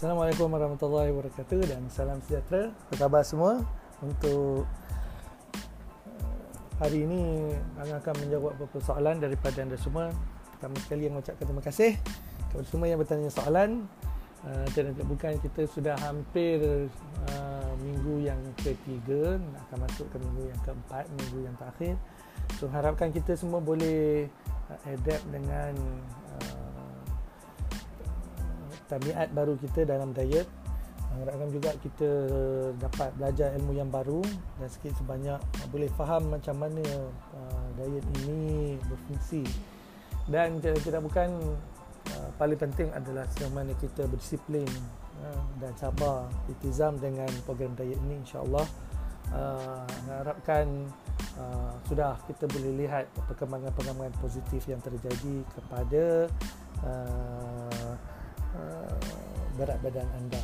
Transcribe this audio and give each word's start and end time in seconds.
Assalamualaikum 0.00 0.48
warahmatullahi 0.48 1.12
wabarakatuh 1.12 1.60
dan 1.68 1.84
salam 1.92 2.24
sejahtera. 2.24 2.72
Apa 2.72 3.04
khabar 3.04 3.20
semua? 3.20 3.60
Untuk 4.00 4.64
uh, 4.64 6.40
hari 6.80 7.04
ini 7.04 7.52
Angah 7.76 8.00
akan 8.00 8.24
menjawab 8.24 8.56
beberapa 8.56 8.80
soalan 8.80 9.20
daripada 9.20 9.60
anda 9.60 9.76
semua. 9.76 10.08
Pertama 10.56 10.80
sekali 10.80 11.04
yang 11.04 11.20
mengucapkan 11.20 11.44
terima 11.44 11.60
kasih 11.60 12.00
kepada 12.48 12.64
semua 12.64 12.88
yang 12.88 12.96
bertanya 12.96 13.28
soalan. 13.28 13.84
Uh, 14.40 14.64
dan 14.72 14.96
bukan 15.04 15.36
kita 15.36 15.68
sudah 15.68 15.92
hampir 16.00 16.88
uh, 17.36 17.72
minggu 17.84 18.24
yang 18.24 18.40
ketiga 18.56 19.36
akan 19.36 19.84
masuk 19.84 20.08
ke 20.08 20.16
minggu 20.16 20.48
yang 20.48 20.60
keempat, 20.64 21.04
minggu 21.12 21.44
yang 21.44 21.52
terakhir. 21.60 22.00
So 22.56 22.72
harapkan 22.72 23.12
kita 23.12 23.36
semua 23.36 23.60
boleh 23.60 24.32
uh, 24.72 24.80
adapt 24.88 25.28
dengan 25.28 25.76
uh, 26.40 26.69
tabiat 28.90 29.30
baru 29.30 29.54
kita 29.54 29.86
dalam 29.86 30.10
diet 30.10 30.50
harapkan 31.18 31.50
juga 31.50 31.70
kita 31.82 32.10
dapat 32.78 33.10
belajar 33.18 33.50
ilmu 33.58 33.74
yang 33.74 33.90
baru 33.90 34.22
dan 34.62 34.68
sikit 34.70 34.94
sebanyak 35.02 35.42
boleh 35.74 35.90
faham 35.98 36.30
macam 36.30 36.54
mana 36.54 36.86
uh, 37.34 37.66
diet 37.74 38.06
ini 38.22 38.78
berfungsi. 38.86 39.42
Dan 40.30 40.62
tidak 40.62 41.02
bukan 41.02 41.34
uh, 42.14 42.30
paling 42.38 42.54
penting 42.54 42.94
adalah 42.94 43.26
bagaimana 43.34 43.74
kita 43.82 44.06
berdisiplin 44.06 44.70
uh, 45.26 45.44
dan 45.58 45.74
sabar 45.74 46.30
itizam 46.46 46.94
dengan 47.02 47.30
program 47.42 47.74
diet 47.74 47.98
ini 48.06 48.22
insyaallah. 48.22 48.66
Harapkan 50.10 50.90
sudah 51.86 52.18
kita 52.26 52.50
boleh 52.50 52.82
lihat 52.82 53.06
perkembangan-perkembangan 53.30 54.18
positif 54.18 54.66
yang 54.66 54.82
terjadi 54.82 55.46
kepada 55.54 56.26
Uh, 58.50 58.98
berat 59.54 59.78
badan 59.84 60.08
anda. 60.16 60.42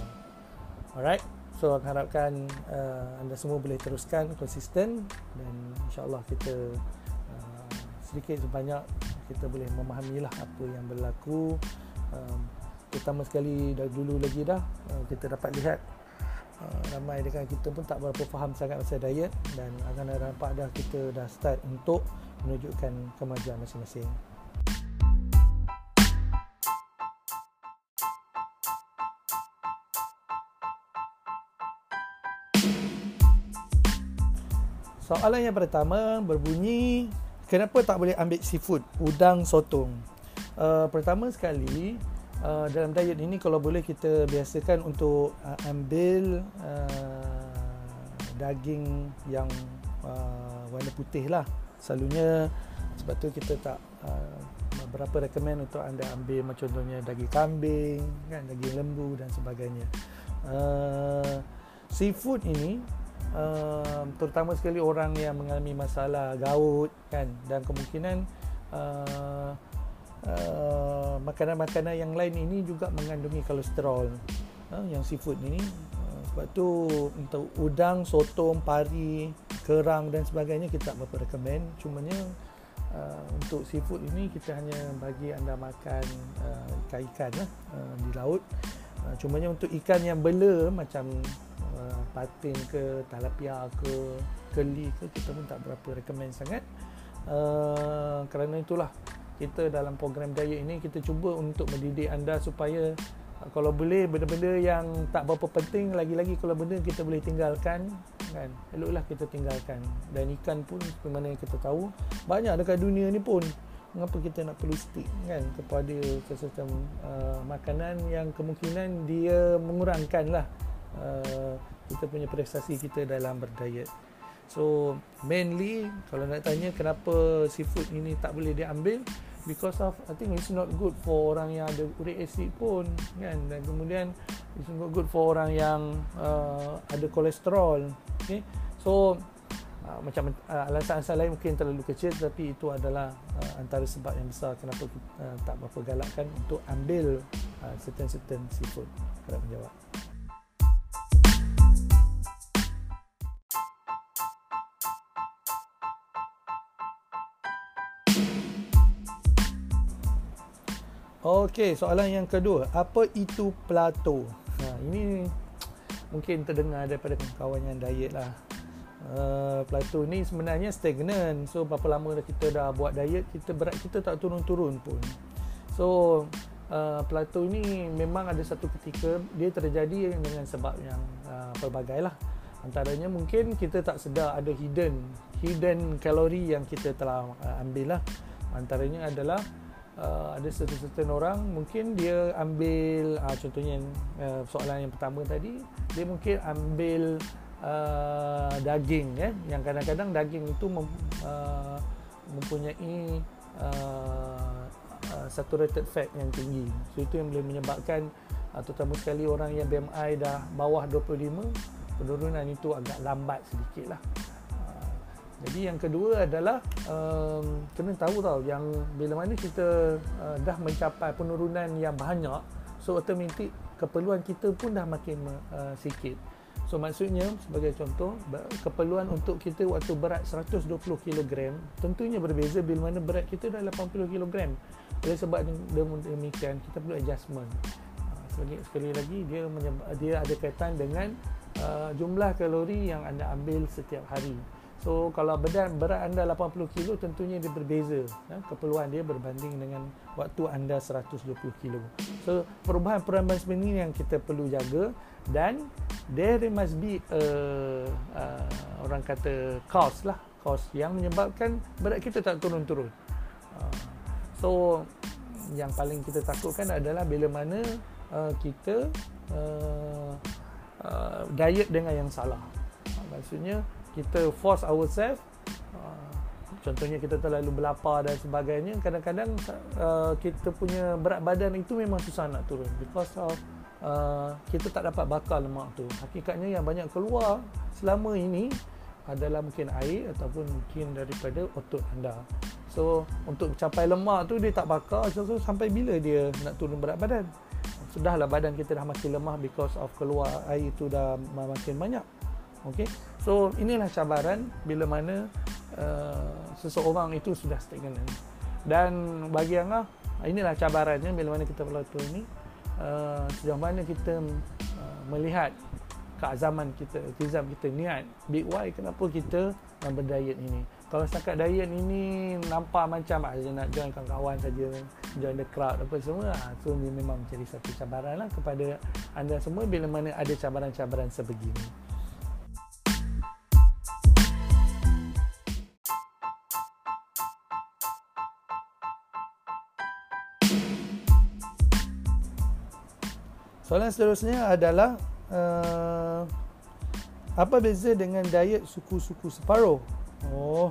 Alright. 0.95 1.25
So 1.57 1.73
aku 1.73 1.89
harapkan 1.89 2.45
uh, 2.69 3.17
anda 3.17 3.33
semua 3.33 3.57
boleh 3.57 3.81
teruskan 3.81 4.29
konsisten 4.37 5.09
dan 5.41 5.55
insyaallah 5.89 6.21
kita 6.29 6.53
uh, 7.33 7.69
sedikit 8.05 8.45
sebanyak 8.45 8.85
kita 9.27 9.49
boleh 9.49 9.65
memahamilah 9.73 10.31
apa 10.37 10.65
yang 10.69 10.85
berlaku. 10.85 11.57
Um, 12.13 12.45
terutama 12.93 13.25
sekali 13.25 13.73
dah 13.73 13.89
dulu 13.89 14.21
lagi 14.21 14.45
dah 14.45 14.61
uh, 14.93 15.03
kita 15.09 15.33
dapat 15.33 15.51
lihat 15.59 15.79
uh, 16.61 16.81
ramai 16.95 17.25
dengan 17.25 17.49
kita 17.49 17.73
pun 17.73 17.83
tak 17.89 17.99
berapa 18.05 18.23
faham 18.29 18.53
sangat 18.53 18.79
pasal 18.85 19.01
diet 19.03 19.33
dan 19.57 19.73
akan 19.97 20.13
nampak 20.13 20.53
dah 20.55 20.69
kita 20.77 21.11
dah 21.17 21.27
start 21.27 21.59
untuk 21.67 22.05
menunjukkan 22.45 22.93
kemajuan 23.17 23.59
masing-masing. 23.65 24.07
Soalan 35.07 35.39
yang 35.39 35.55
pertama 35.55 36.19
berbunyi 36.19 37.07
kenapa 37.47 37.79
tak 37.87 38.03
boleh 38.03 38.19
ambil 38.19 38.43
seafood 38.43 38.83
udang 38.99 39.47
sotong? 39.47 39.95
Uh, 40.59 40.91
pertama 40.91 41.31
sekali 41.31 41.95
uh, 42.43 42.67
dalam 42.75 42.91
diet 42.91 43.15
ini 43.23 43.39
kalau 43.39 43.63
boleh 43.63 43.87
kita 43.87 44.27
biasakan 44.27 44.83
untuk 44.83 45.39
uh, 45.47 45.55
ambil 45.71 46.43
uh, 46.59 47.55
daging 48.35 49.07
yang 49.31 49.47
uh, 50.03 50.67
warna 50.75 50.91
putih 50.99 51.31
lah. 51.31 51.47
Selalunya 51.79 52.51
sebab 52.99 53.15
tu 53.23 53.31
kita 53.31 53.55
tak 53.63 53.79
uh, 54.03 54.39
berapa 54.91 55.31
recommend 55.31 55.71
untuk 55.71 55.87
anda 55.87 56.03
ambil 56.19 56.51
macam 56.51 56.67
contohnya 56.67 56.99
daging 57.07 57.31
kambing, 57.31 58.03
kan 58.27 58.43
daging 58.51 58.75
lembu 58.75 59.15
dan 59.15 59.31
sebagainya. 59.31 59.87
Uh, 60.43 61.39
seafood 61.95 62.43
ini 62.43 62.83
uh, 63.37 64.03
terutama 64.17 64.57
sekali 64.57 64.81
orang 64.81 65.13
yang 65.21 65.37
mengalami 65.37 65.77
masalah 65.77 66.35
gout 66.41 66.91
kan 67.13 67.29
dan 67.47 67.61
kemungkinan 67.63 68.25
uh, 68.73 69.53
uh, 70.27 71.15
makanan-makanan 71.23 71.95
yang 71.95 72.13
lain 72.17 72.35
ini 72.35 72.65
juga 72.65 72.89
mengandungi 72.91 73.45
kolesterol 73.45 74.09
uh, 74.73 74.85
yang 74.89 75.05
seafood 75.05 75.39
ini. 75.45 75.61
Uh, 75.95 76.21
sebab 76.33 76.47
tu 76.57 76.69
untuk 77.15 77.53
udang, 77.61 78.03
sotong, 78.03 78.61
pari, 78.65 79.31
kerang 79.67 80.11
dan 80.11 80.25
sebagainya 80.25 80.73
kita 80.73 80.93
tak 80.93 80.97
berapa 81.03 81.29
recommend. 81.29 81.65
Cumanya 81.79 82.19
uh, 82.95 83.25
untuk 83.37 83.63
seafood 83.69 84.03
ini 84.15 84.33
kita 84.33 84.57
hanya 84.57 84.79
bagi 84.99 85.33
anda 85.35 85.55
makan 85.55 86.05
uh, 86.43 86.69
ikan-ikan 86.89 87.33
lah, 87.37 87.49
uh, 87.75 87.95
di 88.01 88.11
laut. 88.17 88.43
Uh, 89.05 89.15
cumanya 89.21 89.53
untuk 89.53 89.71
ikan 89.71 90.03
yang 90.03 90.19
bela 90.19 90.73
macam 90.73 91.07
patin 92.17 92.57
ke 92.73 93.05
talapia 93.13 93.69
ke 93.77 94.17
keli 94.57 94.89
ke 94.97 95.13
kita 95.13 95.37
pun 95.37 95.45
tak 95.45 95.61
berapa 95.61 96.01
recommend 96.01 96.33
sangat. 96.33 96.65
Uh, 97.29 98.25
kerana 98.33 98.65
itulah 98.65 98.89
kita 99.37 99.69
dalam 99.69 100.01
program 100.01 100.33
diet 100.33 100.65
ini 100.65 100.81
kita 100.81 101.05
cuba 101.05 101.37
untuk 101.37 101.69
mendidik 101.69 102.09
anda 102.09 102.41
supaya 102.41 102.97
uh, 103.45 103.49
kalau 103.53 103.69
boleh 103.69 104.09
benda-benda 104.09 104.57
yang 104.57 104.89
tak 105.13 105.29
berapa 105.29 105.45
penting 105.61 105.93
lagi-lagi 105.93 106.41
kalau 106.41 106.57
benda 106.57 106.81
kita 106.81 107.05
boleh 107.05 107.21
tinggalkan 107.21 107.93
kan? 108.33 108.49
Eloklah 108.73 109.05
kita 109.05 109.29
tinggalkan. 109.29 109.85
Dan 110.17 110.33
ikan 110.41 110.65
pun 110.65 110.81
seperti 110.81 111.37
yang 111.37 111.41
kita 111.41 111.57
tahu 111.61 111.93
banyak 112.25 112.57
dekat 112.57 112.81
dunia 112.81 113.13
ni 113.13 113.21
pun 113.21 113.45
mengapa 113.93 114.17
kita 114.21 114.45
nak 114.45 114.57
perlu 114.57 114.77
stick 114.77 115.09
kan? 115.29 115.45
Kepada 115.57 115.97
sesuatu 116.33 116.65
uh, 117.05 117.41
makanan 117.45 118.01
yang 118.09 118.33
kemungkinan 118.33 119.05
dia 119.05 119.61
mengurangkan 119.61 120.25
lah 120.33 120.47
uh, 121.01 121.57
kita 121.89 122.05
punya 122.11 122.27
prestasi 122.27 122.79
kita 122.79 123.07
dalam 123.07 123.39
berdiet. 123.39 123.89
So 124.47 124.95
mainly 125.27 125.91
kalau 126.07 126.27
nak 126.31 126.47
tanya 126.47 126.71
kenapa 126.71 127.47
seafood 127.51 127.91
ini 127.91 128.15
tak 128.23 128.35
boleh 128.35 128.55
diambil 128.55 129.03
because 129.47 129.79
of 129.83 129.95
I 130.11 130.15
think 130.15 130.35
it's 130.39 130.51
not 130.51 130.71
good 130.79 130.95
for 131.03 131.35
orang 131.35 131.55
yang 131.55 131.67
ada 131.71 131.87
uric 131.99 132.19
acid 132.23 132.51
pun 132.59 132.87
kan 133.19 133.39
dan 133.51 133.61
kemudian 133.63 134.15
it's 134.59 134.71
not 134.71 134.91
good 134.95 135.07
for 135.11 135.35
orang 135.35 135.55
yang 135.55 135.81
uh, 136.19 136.79
ada 136.91 137.07
kolesterol. 137.11 137.91
Okay. 138.23 138.43
So 138.83 139.19
uh, 139.87 140.01
macam 140.03 140.35
uh, 140.51 140.65
alasan-alasan 140.71 141.15
lain 141.19 141.31
mungkin 141.35 141.55
terlalu 141.55 141.83
kecil 141.87 142.15
tapi 142.15 142.55
itu 142.55 142.71
adalah 142.71 143.15
uh, 143.39 143.53
antara 143.63 143.87
sebab 143.87 144.15
yang 144.15 144.31
besar 144.31 144.59
kenapa 144.59 144.87
kita 144.87 145.09
uh, 145.23 145.37
tak 145.47 145.55
berapa 145.63 145.79
galakkan 145.83 146.27
untuk 146.47 146.61
ambil 146.71 147.23
uh, 147.63 147.75
certain-certain 147.83 148.43
seafood. 148.51 148.87
Harap 149.27 149.43
menjawab. 149.47 149.75
Okey, 161.27 161.75
soalan 161.75 162.07
yang 162.23 162.29
kedua, 162.31 162.71
apa 162.71 163.11
itu 163.19 163.51
plato? 163.67 164.31
Ha, 164.63 164.79
ini 164.79 165.27
mungkin 166.15 166.47
terdengar 166.47 166.87
daripada 166.87 167.19
kawan 167.35 167.67
yang 167.67 167.83
diet 167.83 168.15
lah. 168.15 168.31
Uh, 169.11 169.67
plato 169.67 170.07
ni 170.07 170.23
sebenarnya 170.23 170.71
stagnan. 170.71 171.51
So 171.51 171.67
berapa 171.67 171.83
lama 171.91 172.23
dah 172.23 172.23
kita 172.23 172.55
dah 172.55 172.71
buat 172.71 172.95
diet, 172.95 173.27
kita 173.35 173.59
berat 173.59 173.75
kita 173.75 174.07
tak 174.07 174.23
turun-turun 174.23 174.79
pun. 174.79 175.03
So 175.75 175.87
uh, 176.71 177.03
plato 177.11 177.43
ini 177.43 177.91
memang 177.91 178.31
ada 178.31 178.43
satu 178.47 178.71
ketika 178.79 179.19
dia 179.35 179.51
terjadi 179.51 180.15
dengan 180.15 180.47
sebab 180.47 180.79
yang 180.79 181.03
uh, 181.27 181.51
pelbagai 181.59 182.07
lah. 182.07 182.15
Antaranya 182.63 183.11
mungkin 183.11 183.59
kita 183.59 183.83
tak 183.83 183.99
sedar 183.99 184.39
ada 184.39 184.55
hidden 184.55 185.03
hidden 185.43 185.99
kalori 185.99 186.55
yang 186.55 186.63
kita 186.71 186.95
telah 186.95 187.27
uh, 187.43 187.63
ambil 187.67 187.99
lah. 187.99 188.01
Antaranya 188.55 189.11
adalah 189.11 189.43
uh, 189.97 190.37
ada 190.37 190.49
certain 190.53 191.09
orang 191.11 191.41
mungkin 191.53 191.97
dia 191.97 192.33
ambil 192.37 193.21
uh, 193.21 193.37
contohnya 193.41 193.77
uh, 194.21 194.43
soalan 194.49 194.89
yang 194.89 194.93
pertama 194.93 195.21
tadi 195.25 195.61
dia 195.93 196.05
mungkin 196.05 196.37
ambil 196.45 197.03
uh, 197.65 198.55
daging 198.61 199.17
ya. 199.17 199.31
Yang 199.49 199.63
kadang-kadang 199.73 200.09
daging 200.13 200.45
itu 200.49 200.67
mem, 200.69 200.87
uh, 201.25 201.79
mempunyai 202.37 203.23
uh, 203.61 204.65
uh, 205.15 205.27
saturated 205.31 205.87
fat 205.89 206.11
yang 206.19 206.29
tinggi. 206.35 206.67
So 206.93 207.05
itu 207.05 207.15
yang 207.21 207.33
boleh 207.33 207.45
menyebabkan 207.45 208.09
uh, 208.53 208.61
terutama 208.61 208.93
sekali 209.01 209.25
orang 209.25 209.57
yang 209.57 209.69
BMI 209.69 210.21
dah 210.21 210.45
bawah 210.59 210.85
25 210.89 211.97
penurunan 211.97 212.45
itu 212.45 212.77
agak 212.77 212.99
lambat 213.01 213.41
sedikit 213.49 213.97
lah 213.97 214.01
jadi 215.47 215.71
yang 215.71 215.79
kedua 215.79 216.27
adalah 216.27 216.59
um, 216.91 217.71
kena 217.79 217.95
tahu 217.95 218.19
tau 218.19 218.43
yang 218.43 218.67
bila 218.99 219.23
mana 219.23 219.39
kita 219.39 219.95
uh, 220.19 220.37
dah 220.43 220.59
mencapai 220.59 221.15
penurunan 221.15 221.71
yang 221.79 221.95
banyak 221.95 222.43
so 222.83 222.99
automatik 222.99 223.55
keperluan 223.79 224.27
kita 224.27 224.51
pun 224.57 224.75
dah 224.75 224.83
makin 224.89 225.23
uh, 225.55 225.75
sikit. 225.79 226.17
So 226.67 226.83
maksudnya 226.83 227.31
sebagai 227.47 227.79
contoh 227.79 228.19
keperluan 228.67 229.07
untuk 229.07 229.39
kita 229.39 229.63
waktu 229.71 229.95
berat 229.95 230.27
120 230.27 230.67
kg 230.83 231.33
tentunya 231.79 232.19
berbeza 232.19 232.59
bila 232.59 232.91
mana 232.91 232.99
berat 232.99 233.31
kita 233.31 233.55
dah 233.55 233.63
80 233.63 234.11
kg. 234.11 234.35
Oleh 235.07 235.19
sebab 235.19 235.47
demikian 236.03 236.59
kita 236.59 236.83
perlu 236.83 236.99
adjustment. 236.99 237.51
sekali, 238.35 238.59
sekali 238.67 238.91
lagi 238.93 239.19
dia 239.31 239.47
menyebab, 239.47 239.87
dia 239.97 240.15
ada 240.21 240.35
kaitan 240.37 240.75
dengan 240.75 241.09
uh, 241.63 241.95
jumlah 241.95 242.35
kalori 242.35 242.91
yang 242.91 243.07
anda 243.07 243.31
ambil 243.31 243.65
setiap 243.71 244.03
hari. 244.11 244.35
So 244.85 245.11
kalau 245.17 245.41
berat, 245.41 245.73
berat 245.81 246.13
anda 246.13 246.29
80 246.29 246.69
kilo 246.77 246.93
tentunya 247.01 247.41
dia 247.41 247.51
berbeza 247.51 248.05
ya, 248.29 248.37
keperluan 248.47 248.93
dia 248.93 249.03
berbanding 249.03 249.57
dengan 249.57 249.89
waktu 250.15 250.47
anda 250.53 250.77
120 250.79 251.33
kilo. 251.65 251.81
So 252.23 252.45
perubahan-perubahan 252.69 253.41
seperti 253.41 253.57
ini 253.57 253.81
yang 253.81 253.91
kita 253.97 254.21
perlu 254.21 254.47
jaga 254.53 254.93
dan 255.33 255.67
there 256.13 256.39
must 256.53 256.79
be 256.79 257.03
a, 257.11 257.21
uh, 258.15 258.47
orang 258.87 259.03
kata 259.03 259.59
cause 259.67 260.07
lah 260.07 260.21
cause 260.47 260.63
yang 260.71 260.95
menyebabkan 260.95 261.59
berat 261.83 261.99
kita 261.99 262.23
tak 262.23 262.39
turun-turun. 262.39 262.87
Uh, 263.59 263.75
so 264.39 264.51
yang 265.59 265.71
paling 265.75 266.03
kita 266.03 266.23
takutkan 266.23 266.71
adalah 266.71 267.03
bila 267.03 267.27
mana 267.27 267.59
uh, 268.15 268.31
kita 268.39 268.87
uh, 269.35 270.13
uh, 270.83 271.23
diet 271.35 271.71
dengan 271.71 272.07
yang 272.07 272.11
salah. 272.11 272.39
Uh, 272.87 273.07
maksudnya 273.15 273.67
kita 273.97 274.29
force 274.37 274.63
ourselves 274.63 275.19
uh, 275.73 276.13
contohnya 276.61 277.01
kita 277.01 277.17
terlalu 277.17 277.49
berlapar 277.49 278.05
dan 278.05 278.15
sebagainya 278.21 278.77
kadang-kadang 278.85 279.33
uh, 279.81 280.13
kita 280.21 280.53
punya 280.53 281.01
berat 281.01 281.25
badan 281.25 281.57
itu 281.57 281.73
memang 281.81 281.99
susah 282.05 282.29
nak 282.29 282.45
turun 282.45 282.69
because 282.77 283.11
of 283.17 283.33
uh, 283.81 284.37
kita 284.53 284.73
tak 284.73 284.89
dapat 284.93 285.05
bakar 285.09 285.43
lemak 285.43 285.69
tu. 285.77 285.85
Hakikatnya 286.01 286.57
yang 286.57 286.65
banyak 286.65 286.89
keluar 286.93 287.43
selama 287.77 288.17
ini 288.17 288.49
adalah 289.07 289.39
mungkin 289.39 289.71
air 289.83 290.11
ataupun 290.17 290.45
mungkin 290.51 290.97
daripada 290.97 291.47
otot 291.55 291.83
anda. 291.95 292.15
So 292.71 293.07
untuk 293.25 293.55
capai 293.57 293.89
lemak 293.89 294.29
tu 294.29 294.37
dia 294.37 294.53
tak 294.53 294.69
bakar 294.69 295.09
so, 295.15 295.25
so 295.25 295.39
sampai 295.41 295.71
bila 295.71 295.97
dia 295.97 296.29
nak 296.45 296.59
turun 296.61 296.83
berat 296.83 296.99
badan? 296.99 297.25
Sudahlah 297.95 298.29
badan 298.29 298.53
kita 298.53 298.77
dah 298.77 298.85
makin 298.85 299.17
lemah 299.17 299.41
because 299.41 299.73
of 299.81 299.89
keluar 299.97 300.29
air 300.53 300.69
itu 300.69 300.85
dah 300.91 301.17
makin 301.33 301.81
banyak 301.81 302.05
Okey. 302.67 302.87
So 303.23 303.55
inilah 303.63 303.87
cabaran 303.91 304.51
bila 304.67 304.85
mana 304.87 305.31
uh, 305.79 306.35
seseorang 306.59 307.15
itu 307.15 307.33
sudah 307.33 307.59
stagnant. 307.63 308.11
Dan 308.67 308.91
bagi 309.31 309.55
Angah, 309.55 309.87
inilah 310.27 310.59
cabarannya 310.59 311.15
bila 311.15 311.39
mana 311.39 311.47
kita 311.47 311.63
berlaku 311.63 312.03
ini 312.11 312.27
uh, 312.83 313.23
sejauh 313.39 313.61
mana 313.61 313.87
kita 313.87 314.19
uh, 314.19 315.01
melihat 315.07 315.55
keazaman 316.17 316.73
kita, 316.81 316.99
kizam 317.21 317.45
kita 317.55 317.69
niat 317.71 318.03
big 318.33 318.49
why 318.49 318.73
kenapa 318.73 319.05
kita 319.07 319.55
uh, 319.55 319.93
berdiet 319.93 320.35
ini. 320.41 320.67
Kalau 320.87 321.03
setakat 321.03 321.35
diet 321.43 321.67
ini 321.67 322.39
nampak 322.47 322.87
macam 322.87 323.27
aja 323.27 323.51
nak 323.51 323.67
join 323.75 323.91
kawan-kawan 323.91 324.39
saja, 324.39 324.71
join 325.19 325.35
the 325.35 325.47
crowd 325.51 325.83
apa 325.83 325.99
semua, 325.99 326.31
ah, 326.31 326.55
so 326.63 326.79
ini 326.79 326.95
memang 326.95 327.19
menjadi 327.27 327.59
satu 327.59 327.75
cabaran 327.75 328.23
lah 328.23 328.31
kepada 328.31 328.79
anda 329.19 329.35
semua 329.43 329.67
bila 329.67 329.91
mana 329.91 330.15
ada 330.15 330.31
cabaran-cabaran 330.31 331.11
sebegini. 331.11 331.86
Soalan 343.67 343.91
seterusnya 343.91 344.47
adalah 344.47 344.95
uh, 345.27 346.23
apa 347.35 347.57
beza 347.59 347.99
dengan 347.99 348.23
diet 348.23 348.63
suku-suku 348.63 349.27
separuh? 349.27 349.83
Oh, 350.31 350.71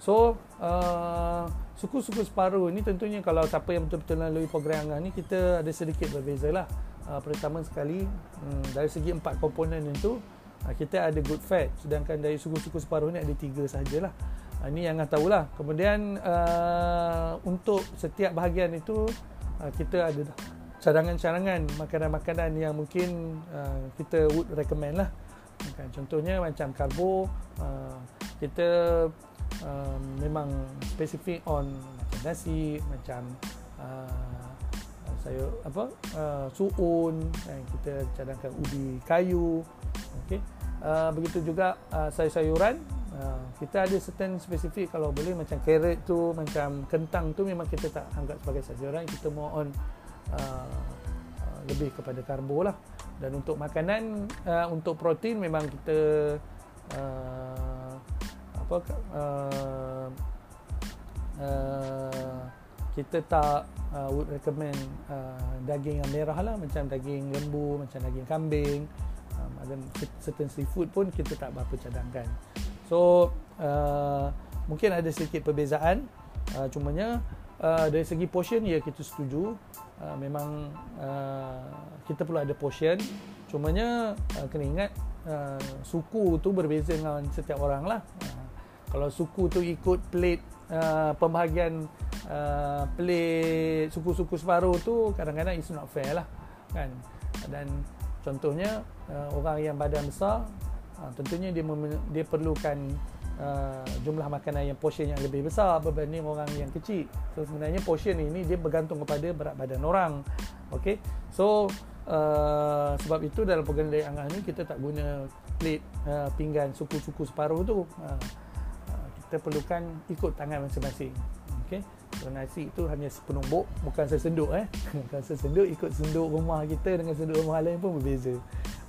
so 0.00 0.40
uh, 0.56 1.44
suku-suku 1.76 2.24
separuh 2.24 2.72
ini 2.72 2.80
tentunya 2.80 3.20
kalau 3.20 3.44
siapa 3.44 3.76
yang 3.76 3.84
betul-betul 3.84 4.16
melalui 4.16 4.48
program 4.48 4.88
Angah 4.88 5.04
ni 5.04 5.12
kita 5.12 5.60
ada 5.60 5.68
sedikit 5.76 6.08
berbeza 6.08 6.48
lah. 6.48 6.64
Uh, 7.04 7.20
pertama 7.20 7.60
sekali 7.68 8.08
um, 8.40 8.64
dari 8.72 8.88
segi 8.88 9.12
empat 9.12 9.36
komponen 9.36 9.92
itu 9.92 10.16
uh, 10.64 10.72
kita 10.72 11.12
ada 11.12 11.20
good 11.20 11.44
fat, 11.44 11.68
sedangkan 11.84 12.16
dari 12.16 12.40
suku-suku 12.40 12.80
separuh 12.80 13.12
ni 13.12 13.20
ada 13.20 13.34
tiga 13.36 13.68
sajalah. 13.68 14.16
Uh, 14.64 14.72
ini 14.72 14.88
yang 14.88 14.96
Angah 14.96 15.20
tahulah. 15.20 15.44
Kemudian 15.52 16.16
uh, 16.16 17.36
untuk 17.44 17.84
setiap 18.00 18.32
bahagian 18.32 18.72
itu 18.72 19.04
uh, 19.60 19.68
kita 19.76 20.08
ada 20.08 20.24
cadangan-cadangan 20.82 21.62
makanan-makanan 21.78 22.50
yang 22.58 22.74
mungkin 22.74 23.38
uh, 23.54 23.86
kita 23.94 24.26
would 24.34 24.50
recommend 24.50 24.98
lah. 24.98 25.08
Okay, 25.62 25.86
contohnya 25.94 26.42
macam 26.42 26.74
karbo 26.74 27.30
uh, 27.62 27.98
kita 28.42 29.06
uh, 29.62 29.98
memang 30.18 30.50
spesifik 30.90 31.38
on 31.46 31.70
macam 31.70 32.20
nasi 32.26 32.82
macam 32.90 33.22
uh, 33.78 34.50
sayur 35.22 35.54
apa 35.62 35.84
uh, 36.18 36.46
suun 36.50 37.22
dan 37.46 37.62
kita 37.78 38.02
cadangkan 38.18 38.50
ubi 38.58 38.98
kayu 39.06 39.62
okey. 40.26 40.42
Uh, 40.82 41.14
begitu 41.14 41.46
juga 41.46 41.78
uh, 41.94 42.10
sayur-sayuran 42.10 42.74
uh, 43.14 43.38
kita 43.62 43.86
ada 43.86 43.96
certain 44.02 44.34
spesifik 44.42 44.90
kalau 44.90 45.14
boleh 45.14 45.30
macam 45.38 45.62
carrot 45.62 46.02
tu 46.02 46.34
macam 46.34 46.82
kentang 46.90 47.30
tu 47.38 47.46
memang 47.46 47.70
kita 47.70 47.86
tak 47.86 48.10
anggap 48.18 48.34
sebagai 48.42 48.66
sayuran 48.66 49.06
kita 49.06 49.30
more 49.30 49.62
on 49.62 49.70
Uh, 50.32 50.66
uh, 51.44 51.60
lebih 51.68 51.92
kepada 51.92 52.20
karbo 52.24 52.64
lah. 52.64 52.76
Dan 53.20 53.38
untuk 53.38 53.54
makanan 53.60 54.26
uh, 54.48 54.66
untuk 54.72 54.98
protein 54.98 55.38
memang 55.38 55.68
kita 55.68 55.98
uh, 56.96 57.94
apa 58.58 58.76
uh, 59.14 60.08
uh, 61.38 62.40
kita 62.92 63.24
tak 63.24 63.68
uh, 63.94 64.08
would 64.12 64.28
recommend 64.28 64.76
uh, 65.06 65.54
daging 65.68 66.02
yang 66.02 66.10
merah 66.10 66.38
lah. 66.40 66.54
Macam 66.56 66.88
daging 66.88 67.30
lembu 67.30 67.78
macam 67.78 68.00
daging 68.08 68.26
kambing 68.26 68.80
um, 69.38 69.52
ada 69.62 69.74
certain 70.18 70.48
seafood 70.48 70.88
pun 70.90 71.12
kita 71.12 71.36
tak 71.36 71.52
berapa 71.54 71.74
cadangkan. 71.78 72.26
So 72.88 73.30
uh, 73.60 74.32
mungkin 74.66 74.96
ada 74.96 75.08
sedikit 75.12 75.46
perbezaan. 75.46 76.08
Uh, 76.52 76.66
cumanya 76.68 77.22
uh, 77.62 77.86
dari 77.88 78.04
segi 78.04 78.26
portion 78.26 78.66
ya 78.66 78.82
kita 78.82 79.00
setuju 79.00 79.54
uh, 80.02 80.16
memang 80.18 80.68
uh, 80.98 81.70
kita 82.04 82.26
perlu 82.26 82.42
ada 82.42 82.54
portion. 82.58 82.98
Cumanya 83.46 84.18
uh, 84.40 84.46
kena 84.50 84.64
ingat 84.64 84.90
uh, 85.24 85.62
suku 85.86 86.42
tu 86.42 86.50
berbeza 86.50 86.98
dengan 86.98 87.22
setiap 87.30 87.62
orang 87.62 87.86
lah. 87.86 88.00
Uh, 88.26 88.46
kalau 88.90 89.08
suku 89.08 89.48
tu 89.48 89.64
ikut 89.64 90.00
plate 90.12 90.44
uh, 90.68 91.16
pembahagian 91.16 91.88
uh, 92.28 92.84
plate 92.98 93.88
suku-suku 93.94 94.36
separuh 94.36 94.76
tu 94.82 95.16
kadang-kadang 95.16 95.56
it's 95.56 95.72
not 95.72 95.88
fair 95.88 96.12
lah 96.12 96.26
kan? 96.74 96.90
Dan 97.48 97.66
contohnya 98.22 98.84
uh, 99.08 99.28
orang 99.34 99.58
yang 99.64 99.76
badan 99.80 100.06
besar 100.06 100.44
uh, 101.00 101.10
tentunya 101.16 101.50
dia 101.50 101.64
dia 102.12 102.24
perlukan 102.24 102.78
uh, 103.40 103.84
jumlah 104.04 104.28
makanan 104.28 104.74
yang 104.74 104.78
portion 104.78 105.08
yang 105.08 105.20
lebih 105.22 105.46
besar 105.46 105.80
berbanding 105.80 106.24
orang 106.26 106.48
yang 106.58 106.68
kecil. 106.74 107.06
So 107.32 107.46
sebenarnya 107.46 107.80
portion 107.84 108.18
ini 108.20 108.44
dia 108.44 108.58
bergantung 108.58 109.00
kepada 109.06 109.28
berat 109.32 109.54
badan 109.56 109.82
orang. 109.86 110.12
Okey. 110.74 110.98
So 111.32 111.70
uh, 112.08 112.98
sebab 113.00 113.20
itu 113.24 113.46
dalam 113.46 113.62
program 113.64 113.88
dari 113.88 114.04
Angah 114.04 114.26
ni 114.28 114.44
kita 114.44 114.66
tak 114.66 114.76
guna 114.82 115.24
plate 115.56 115.84
uh, 116.08 116.28
pinggan 116.36 116.74
suku-suku 116.76 117.24
separuh 117.28 117.62
tu. 117.64 117.86
Uh, 118.02 118.20
kita 119.28 119.40
perlukan 119.40 119.80
ikut 120.12 120.32
tangan 120.36 120.68
masing-masing. 120.68 121.12
Okey. 121.64 121.80
So 122.20 122.28
nasi 122.28 122.68
itu 122.68 122.84
hanya 122.86 123.08
sepenumbuk 123.08 123.64
bukan 123.82 124.04
sesenduk 124.04 124.52
eh. 124.52 124.68
Bukan 125.08 125.20
sesenduk 125.24 125.66
ikut 125.66 125.90
senduk 125.90 126.28
rumah 126.28 126.62
kita 126.68 127.00
dengan 127.00 127.16
senduk 127.16 127.40
rumah 127.40 127.64
lain 127.64 127.80
pun 127.80 127.96
berbeza. 127.96 128.36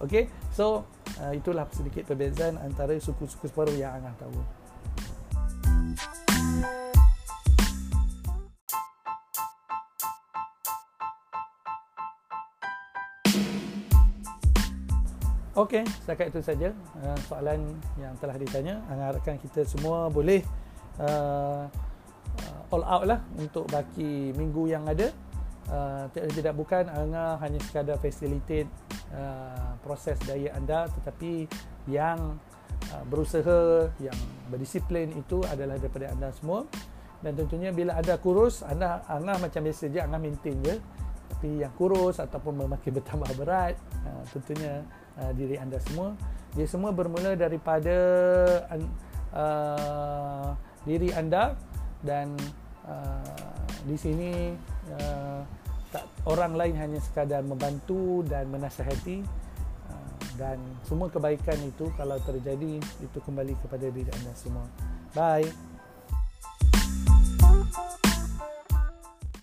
Okey. 0.04 0.28
So 0.52 0.84
uh, 1.24 1.32
itulah 1.32 1.64
sedikit 1.72 2.04
perbezaan 2.04 2.60
antara 2.60 2.92
suku-suku 3.00 3.48
separuh 3.48 3.72
yang 3.72 3.96
Angah 3.96 4.12
tahu. 4.20 4.36
Okey, 15.54 15.86
setakat 16.02 16.34
itu 16.34 16.42
saja 16.42 16.74
uh, 17.00 17.18
soalan 17.30 17.62
yang 18.02 18.12
telah 18.20 18.36
ditanya. 18.36 18.82
Angah 18.90 19.16
harapkan 19.16 19.38
kita 19.40 19.64
semua 19.64 20.10
boleh 20.12 20.44
uh, 21.00 21.70
uh, 22.44 22.74
all 22.74 22.84
out 22.84 23.06
lah 23.08 23.20
untuk 23.40 23.70
baki 23.72 24.36
minggu 24.36 24.68
yang 24.68 24.84
ada. 24.84 25.16
Uh, 25.64 26.12
tidak 26.12 26.60
bukan 26.60 26.92
Angah 26.92 27.40
hanya 27.40 27.62
sekadar 27.64 27.96
facilitate 27.96 28.68
Uh, 29.14 29.78
proses 29.86 30.18
daya 30.26 30.58
anda 30.58 30.90
tetapi 30.90 31.46
yang 31.86 32.42
uh, 32.90 33.04
berusaha 33.06 33.86
yang 34.02 34.18
berdisiplin 34.50 35.14
itu 35.14 35.46
adalah 35.46 35.78
daripada 35.78 36.10
anda 36.10 36.34
semua. 36.34 36.66
Dan 37.22 37.38
tentunya 37.38 37.70
bila 37.70 37.96
ada 37.96 38.18
kurus 38.18 38.66
anda 38.66 39.06
anda 39.06 39.38
macam 39.38 39.62
biasa 39.64 39.94
je 39.94 40.00
anda 40.02 40.18
maintain 40.18 40.58
je. 40.66 40.82
Tapi 41.30 41.62
yang 41.62 41.74
kurus 41.78 42.18
ataupun 42.18 42.66
memakin 42.66 42.90
bertambah 42.98 43.30
berat 43.38 43.78
uh, 44.02 44.24
tentunya 44.34 44.82
uh, 45.22 45.32
diri 45.38 45.62
anda 45.62 45.78
semua. 45.78 46.18
Dia 46.58 46.66
semua 46.66 46.90
bermula 46.90 47.38
daripada 47.38 47.98
uh, 49.30 50.50
diri 50.90 51.14
anda. 51.14 51.54
Dan 52.04 52.36
uh, 52.84 53.64
di 53.88 53.96
sini 53.96 54.52
uh, 54.92 55.63
tak 55.94 56.10
orang 56.26 56.58
lain 56.58 56.76
hanya 56.82 56.98
sekadar 56.98 57.46
membantu 57.46 58.26
dan 58.26 58.50
menasihati 58.50 59.22
uh, 59.94 60.14
dan 60.42 60.58
semua 60.90 61.14
kebaikan 61.14 61.62
itu 61.62 61.94
kalau 61.94 62.18
terjadi 62.26 62.82
itu 62.82 63.18
kembali 63.22 63.54
kepada 63.62 63.86
diri 63.94 64.10
anda 64.10 64.34
semua. 64.34 64.66
Bye 65.14 65.73